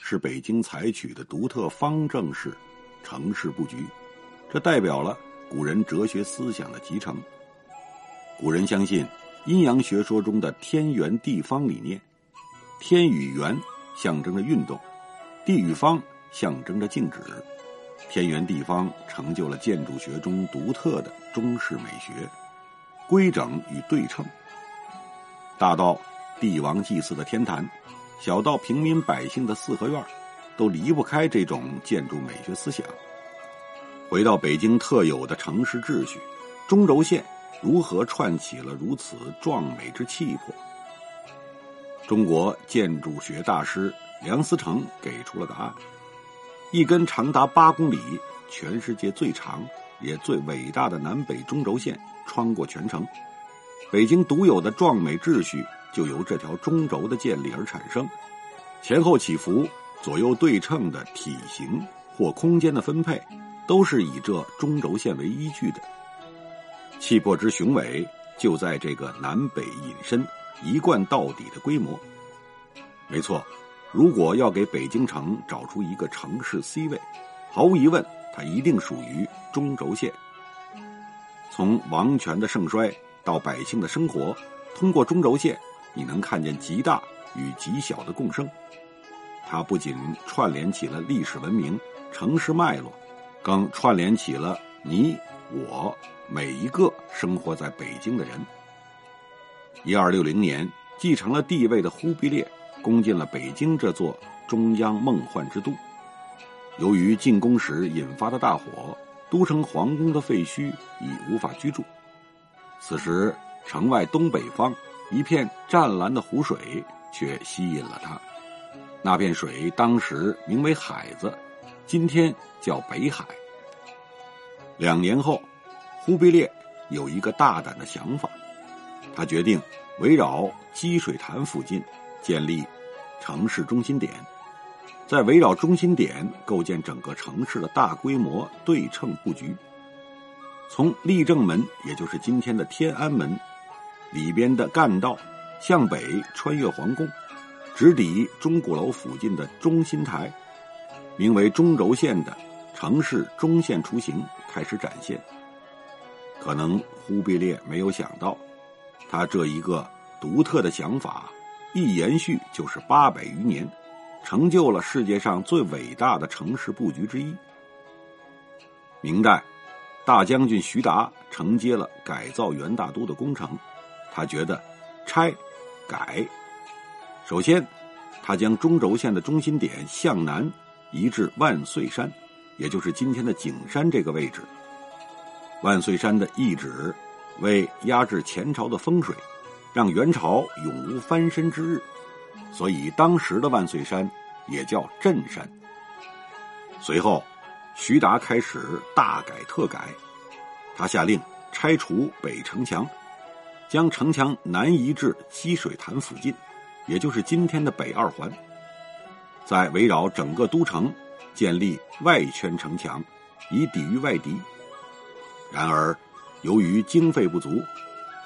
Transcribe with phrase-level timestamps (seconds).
[0.00, 2.52] 是北京采取的独特方正式
[3.04, 3.84] 城市布局，
[4.52, 5.16] 这代表了
[5.48, 7.16] 古人哲学思想的集成。
[8.38, 9.06] 古人相信。
[9.46, 11.98] 阴阳学说中的天圆地方理念，
[12.78, 13.58] 天与圆
[13.96, 14.78] 象征着运动，
[15.46, 17.18] 地与方象征着静止。
[18.10, 22.12] 天圆地方成就了建筑学中独特的中式美学，
[23.08, 24.22] 规整与对称。
[25.58, 25.98] 大到
[26.38, 27.66] 帝王祭祀的天坛，
[28.20, 30.04] 小到平民百姓的四合院，
[30.56, 32.86] 都离不开这种建筑美学思想。
[34.08, 36.20] 回到北京特有的城市秩序，
[36.68, 37.24] 中轴线。
[37.62, 40.54] 如何串起了如此壮美之气魄？
[42.08, 43.92] 中国建筑学大师
[44.24, 45.74] 梁思成给出了答案：
[46.72, 47.98] 一根长达八公里、
[48.48, 49.62] 全世界最长
[50.00, 53.06] 也最伟大的南北中轴线穿过全城，
[53.92, 58.08] 北京独有的壮美秩序就由这条中轴的建立而产生。
[58.82, 59.68] 前后起伏、
[60.02, 61.82] 左右对称的体型
[62.16, 63.20] 或空间的分配，
[63.66, 65.80] 都是以这中轴线为依据的。
[66.98, 68.06] 气魄之雄伟，
[68.38, 70.26] 就在这个南北隐身、
[70.62, 71.98] 一贯到底的规模。
[73.08, 73.44] 没错，
[73.92, 77.00] 如果要给北京城找出一个城市 C 位，
[77.50, 78.04] 毫无疑问，
[78.34, 80.12] 它一定属于中轴线。
[81.50, 82.94] 从王权的盛衰
[83.24, 84.36] 到百姓的生活，
[84.74, 85.58] 通过中轴线，
[85.94, 87.02] 你能看见极大
[87.34, 88.48] 与极小的共生。
[89.48, 91.78] 它不仅串联起了历史文明、
[92.12, 92.92] 城市脉络，
[93.42, 95.16] 更串联起了你。
[95.52, 95.96] 我
[96.28, 98.40] 每一个生活在北京的人。
[99.82, 102.46] 一二六零年，继承了帝位的忽必烈
[102.80, 104.16] 攻进了北京这座
[104.46, 105.72] 中央梦幻之都。
[106.78, 108.96] 由于进攻时引发的大火，
[109.28, 110.68] 都城皇宫的废墟
[111.00, 111.82] 已无法居住。
[112.80, 113.34] 此时，
[113.66, 114.72] 城外东北方
[115.10, 116.82] 一片湛蓝的湖水
[117.12, 118.20] 却吸引了他。
[119.02, 121.36] 那片水当时名为海子，
[121.86, 123.24] 今天叫北海。
[124.76, 125.42] 两年后，
[126.00, 126.50] 忽必烈
[126.88, 128.28] 有一个大胆的想法，
[129.14, 129.60] 他决定
[129.98, 131.82] 围绕积水潭附近
[132.22, 132.64] 建立
[133.20, 134.12] 城市中心点，
[135.06, 139.54] 在围绕中心点构建整个城市的大规模对称布局。
[140.70, 143.38] 从立正门，也就是今天的天安门
[144.12, 145.16] 里边的干道，
[145.60, 147.08] 向北穿越皇宫，
[147.74, 150.32] 直抵钟鼓楼附近的中心台，
[151.16, 152.36] 名为中轴线的。
[152.72, 155.22] 城市中线雏形开始展现。
[156.40, 158.34] 可能忽必烈没有想到，
[159.10, 159.86] 他这一个
[160.18, 161.24] 独特的想法
[161.74, 163.68] 一延续就是八百余年，
[164.24, 167.36] 成就了世界上最伟大的城市布局之一。
[169.02, 169.44] 明代，
[170.06, 173.58] 大将军徐达承接了改造元大都的工程，
[174.12, 174.60] 他觉得
[175.06, 175.32] 拆
[175.88, 176.26] 改，
[177.26, 177.66] 首先，
[178.22, 180.50] 他将中轴线的中心点向南
[180.90, 182.10] 移至万岁山。
[182.56, 184.42] 也就是今天的景山这个位置，
[185.62, 186.94] 万岁山的意旨
[187.38, 189.14] 为压制前朝的风水，
[189.72, 191.82] 让元朝永无翻身之日，
[192.52, 194.06] 所以当时的万岁山
[194.46, 195.50] 也叫镇山。
[196.82, 197.24] 随后，
[197.74, 199.88] 徐达开始大改特改，
[200.76, 201.18] 他下令
[201.52, 202.86] 拆除北城墙，
[203.70, 206.34] 将城墙南移至积水潭附近，
[206.88, 208.28] 也就是今天的北二环，
[209.46, 210.92] 在围绕整个都城。
[211.32, 213.02] 建立外圈城墙，
[213.50, 214.36] 以抵御外敌。
[215.52, 215.96] 然而，
[216.42, 217.62] 由于经费不足，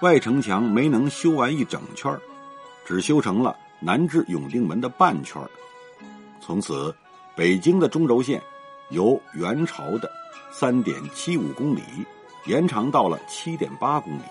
[0.00, 2.18] 外城墙没能修完一整圈
[2.84, 5.40] 只修成了南至永定门的半圈
[6.40, 6.92] 从此，
[7.36, 8.42] 北京的中轴线
[8.88, 10.10] 由元朝的
[10.50, 11.82] 三点七五公里
[12.46, 14.22] 延长到了七点八公里。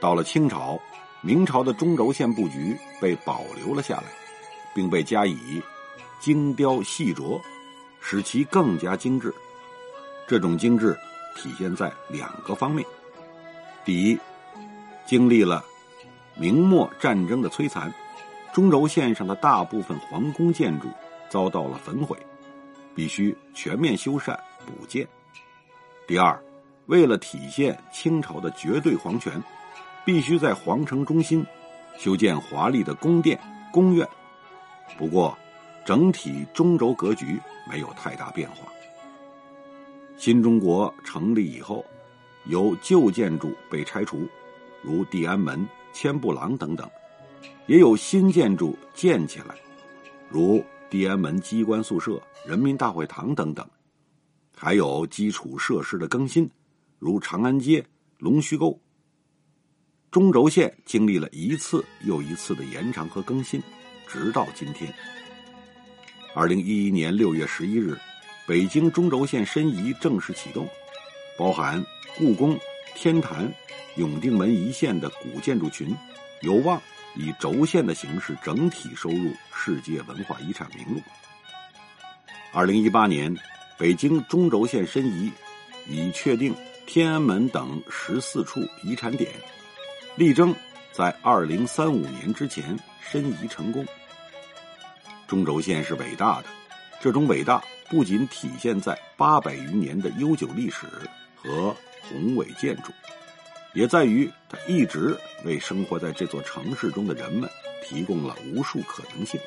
[0.00, 0.80] 到了清朝、
[1.20, 4.04] 明朝的中轴线布局被保留了下来，
[4.74, 5.62] 并被加以。
[6.18, 7.40] 精雕细琢，
[7.98, 9.34] 使其更加精致。
[10.28, 10.94] 这种精致
[11.34, 12.84] 体现在两个方面：
[13.86, 14.18] 第一，
[15.06, 15.64] 经历了
[16.36, 17.90] 明末战争的摧残，
[18.52, 20.88] 中轴线上的大部分皇宫建筑
[21.30, 22.14] 遭到了焚毁，
[22.94, 25.06] 必须全面修缮补建；
[26.06, 26.38] 第二，
[26.84, 29.42] 为了体现清朝的绝对皇权，
[30.04, 31.44] 必须在皇城中心
[31.98, 33.38] 修建华丽的宫殿、
[33.72, 34.08] 宫苑。
[34.98, 35.36] 不过，
[35.84, 37.38] 整体中轴格局
[37.70, 38.70] 没有太大变化。
[40.16, 41.84] 新中国成立以后，
[42.46, 44.28] 有旧建筑被拆除，
[44.82, 46.86] 如地安门、千步廊等等；
[47.66, 49.54] 也有新建筑建起来，
[50.28, 53.64] 如地安门机关宿舍、人民大会堂等等；
[54.56, 56.50] 还有基础设施的更新，
[56.98, 57.84] 如长安街、
[58.18, 58.78] 龙须沟。
[60.10, 63.62] 中轴线经历了一次又一次的延长和更新，
[64.08, 64.92] 直到今天。
[66.34, 67.96] 二零一一年六月十一日，
[68.44, 70.68] 北京中轴线申遗正式启动，
[71.38, 71.80] 包含
[72.18, 72.58] 故宫、
[72.96, 73.48] 天坛、
[73.96, 75.94] 永定门一线的古建筑群，
[76.40, 76.80] 有望
[77.14, 81.00] 以轴线的形式整体收入世界文化遗产名录。
[82.52, 83.32] 二零一八年，
[83.78, 85.30] 北京中轴线申遗
[85.88, 86.52] 已确定
[86.84, 89.30] 天安门等十四处遗产点。
[90.16, 90.54] 力争
[90.92, 93.86] 在二零三五年之前申遗成功。
[95.26, 96.46] 中轴线是伟大的，
[97.00, 100.86] 这种伟大不仅体现在八百余年的悠久历史
[101.36, 102.92] 和宏伟建筑，
[103.72, 107.48] 也在于它一直为生活在这座城市中的人们
[107.82, 109.40] 提供了无数可能性。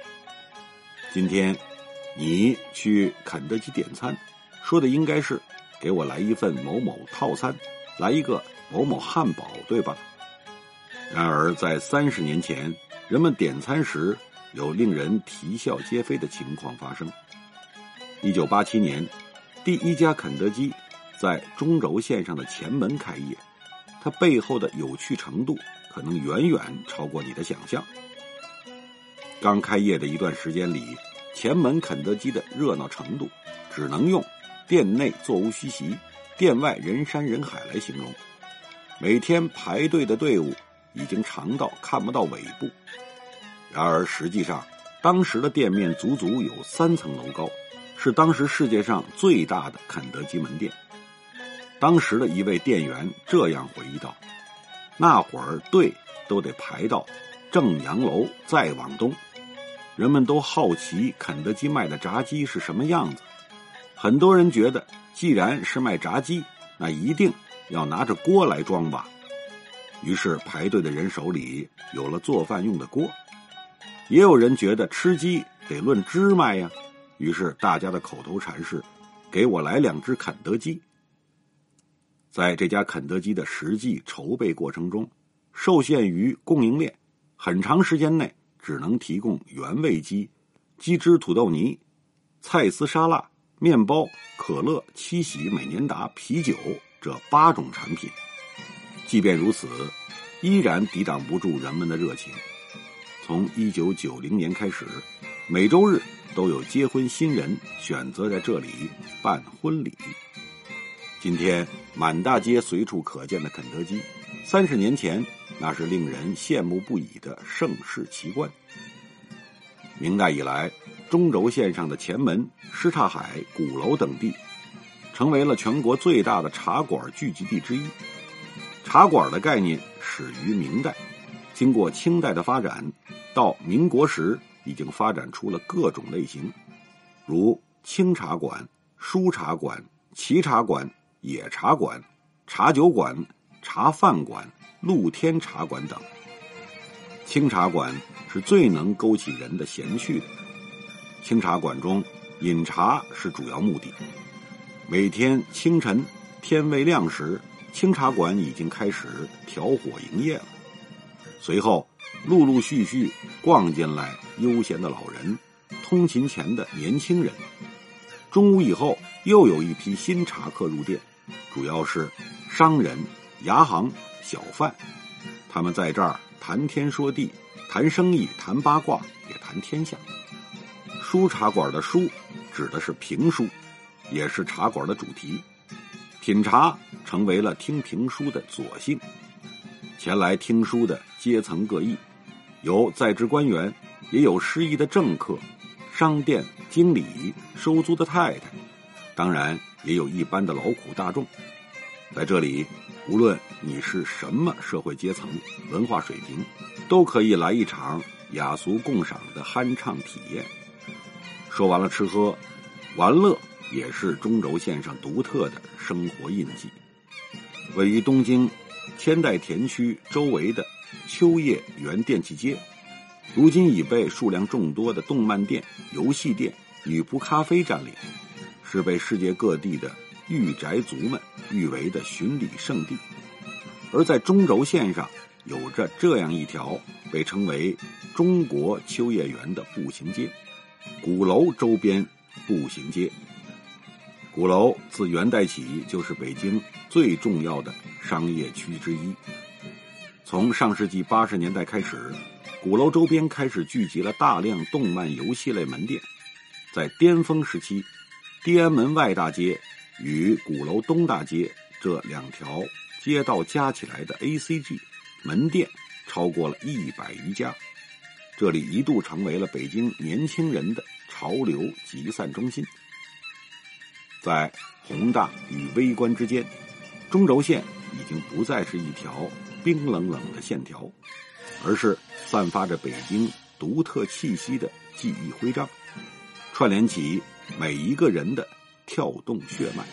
[1.13, 1.55] 今天，
[2.17, 4.17] 你去肯德基点餐，
[4.63, 5.39] 说的应该是
[5.79, 7.53] “给我来一份某某套餐，
[7.99, 9.95] 来一个某某汉堡”，对吧？
[11.13, 12.73] 然而，在三十年前，
[13.07, 14.17] 人们点餐时
[14.53, 17.07] 有令人啼笑皆非的情况发生。
[18.23, 19.07] 一九八七年，
[19.63, 20.73] 第一家肯德基
[21.19, 23.37] 在中轴线上的前门开业，
[24.01, 25.55] 它背后的有趣程度
[25.93, 27.83] 可能远远超过你的想象。
[29.39, 30.97] 刚开业的一段时间里，
[31.35, 33.29] 前门肯德基的热闹程度，
[33.71, 34.23] 只能用
[34.67, 35.95] “店内座无虚席，
[36.39, 38.11] 店外人山人海”来形容。
[38.99, 40.51] 每天排队的队伍。
[40.93, 42.69] 已经长到看不到尾部，
[43.71, 44.63] 然而实际上，
[45.01, 47.49] 当时的店面足足有三层楼高，
[47.97, 50.71] 是当时世界上最大的肯德基门店。
[51.79, 54.15] 当时的一位店员这样回忆道
[54.95, 55.93] ：“那会儿队
[56.27, 57.05] 都得排到
[57.51, 59.13] 正阳楼再往东，
[59.95, 63.21] 人们都好奇肯德基卖的炸鸡是什么样子。
[63.95, 66.43] 很多人觉得，既然是卖炸鸡，
[66.77, 67.33] 那一定
[67.69, 69.07] 要拿着锅来装吧。”
[70.05, 73.09] 于是排队的人手里有了做饭用的锅，
[74.09, 76.69] 也有人觉得吃鸡得论只卖呀，
[77.17, 78.83] 于是大家的口头禅是
[79.31, 80.81] ：“给我来两只肯德基。”
[82.29, 85.09] 在这家肯德基的实际筹备过程中，
[85.53, 86.93] 受限于供应链，
[87.35, 90.29] 很长时间内只能提供原味鸡、
[90.77, 91.79] 鸡汁土豆泥、
[92.41, 93.23] 菜丝沙拉、
[93.59, 94.05] 面包、
[94.35, 96.53] 可乐、七喜、美年达、啤酒
[96.99, 98.09] 这八种产品。
[99.07, 99.67] 即便如此，
[100.41, 102.33] 依然抵挡不住人们的热情。
[103.25, 104.85] 从一九九零年开始，
[105.47, 106.01] 每周日
[106.35, 108.67] 都有结婚新人选择在这里
[109.21, 109.93] 办婚礼。
[111.21, 111.65] 今天
[111.95, 114.01] 满大街随处可见的肯德基，
[114.43, 115.25] 三十年前
[115.59, 118.49] 那是令人羡慕不已的盛世奇观。
[119.99, 120.69] 明代以来，
[121.09, 124.33] 中轴线上的前门、什刹海、鼓楼等地，
[125.13, 127.87] 成为了全国最大的茶馆聚集地之一。
[128.93, 130.95] 茶馆的概念始于明代，
[131.55, 132.85] 经过清代的发展，
[133.33, 136.53] 到民国时已经发展出了各种类型，
[137.25, 138.69] 如清茶馆、
[138.99, 140.87] 书茶馆、齐茶馆、
[141.21, 141.99] 野茶馆、
[142.45, 143.17] 茶酒馆、
[143.63, 144.47] 茶饭馆、
[144.79, 145.99] 露天茶馆等。
[147.25, 147.91] 清茶馆
[148.31, 150.25] 是最能勾起人的闲趣的。
[151.23, 152.03] 清茶馆中
[152.41, 153.91] 饮茶是主要目的，
[154.87, 156.05] 每天清晨
[156.43, 157.41] 天未亮时。
[157.73, 159.07] 清茶馆已经开始
[159.47, 160.45] 调火营业了，
[161.41, 161.85] 随后
[162.23, 163.11] 陆陆续续
[163.41, 165.37] 逛进来悠闲的老人、
[165.83, 167.33] 通勤前的年轻人。
[168.31, 170.99] 中午以后，又有一批新茶客入店，
[171.53, 172.09] 主要是
[172.49, 172.97] 商人、
[173.41, 174.73] 牙行、小贩。
[175.49, 177.31] 他们在这儿谈天说地，
[177.69, 179.97] 谈生意，谈八卦，也谈天下。
[181.01, 182.07] 书茶馆的“书”
[182.55, 183.47] 指的是评书，
[184.11, 185.41] 也是茶馆的主题。
[186.23, 188.97] 品茶成为了听评书的佐性，
[189.99, 191.97] 前来听书的阶层各异，
[192.61, 193.73] 有在职官员，
[194.09, 195.37] 也有失意的政客，
[195.93, 198.45] 商店经理、收租的太太，
[199.13, 201.27] 当然也有一般的劳苦大众。
[202.15, 202.65] 在这里，
[203.09, 205.27] 无论你是什么社会阶层、
[205.71, 206.37] 文化水平，
[206.87, 208.01] 都可以来一场
[208.31, 210.45] 雅俗共赏的酣畅体验。
[211.49, 212.33] 说完了吃喝，
[212.95, 213.37] 玩乐。
[213.73, 216.69] 也是中轴线上独特的生活印记。
[217.75, 218.49] 位于东京
[218.97, 220.65] 千代田区周围的
[221.07, 222.55] 秋叶原电器街，
[223.33, 226.53] 如今已被数量众多的动漫店、游戏店、
[226.83, 227.91] 女仆咖啡占领，
[228.63, 229.91] 是被世界各地的
[230.27, 231.19] 御宅族们
[231.51, 232.95] 誉为的巡礼圣地。
[233.91, 235.09] 而在中轴线上，
[235.45, 236.79] 有着这样一条
[237.11, 237.75] 被称为
[238.15, 240.29] “中国秋叶原”的步行街——
[241.01, 242.05] 鼓楼周边
[242.47, 243.11] 步行街。
[244.35, 246.59] 鼓楼自元代起就是北京
[246.89, 247.71] 最重要的
[248.01, 249.13] 商业区之一。
[250.25, 252.11] 从上世纪八十年代开始，
[252.59, 256.01] 鼓楼周边开始聚集了大量动漫游戏类门店。
[256.73, 257.83] 在巅峰时期，
[258.43, 259.59] 天安门外大街
[259.99, 262.63] 与鼓楼东大街这两条
[263.03, 264.79] 街道加起来的 ACG
[265.21, 265.69] 门店
[266.07, 267.53] 超过了一百余家，
[268.35, 272.65] 这里一度成为了北京年轻人的潮流集散中心。
[274.23, 274.49] 在
[274.87, 276.45] 宏大与微观之间，
[277.11, 277.61] 中轴线
[277.91, 279.29] 已经不再是一条
[279.65, 280.89] 冰冷冷的线条，
[281.65, 285.69] 而是散发着北京独特气息的记忆徽章，
[286.53, 287.21] 串联起
[287.59, 288.47] 每一个人的
[288.85, 289.83] 跳动血脉。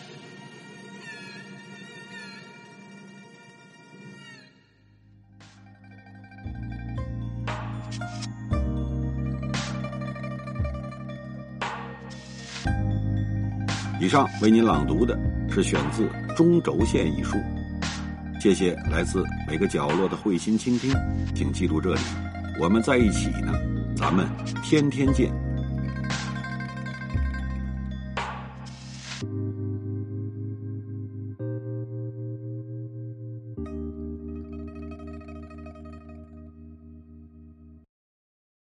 [14.11, 15.17] 上为您朗读的
[15.49, 16.03] 是选自
[16.35, 17.37] 《中轴线》一书，
[18.41, 20.93] 谢谢来自每个角落的慧心倾听，
[21.33, 22.01] 请记住这里，
[22.59, 23.53] 我们在一起呢，
[23.95, 24.27] 咱们
[24.61, 25.31] 天天见。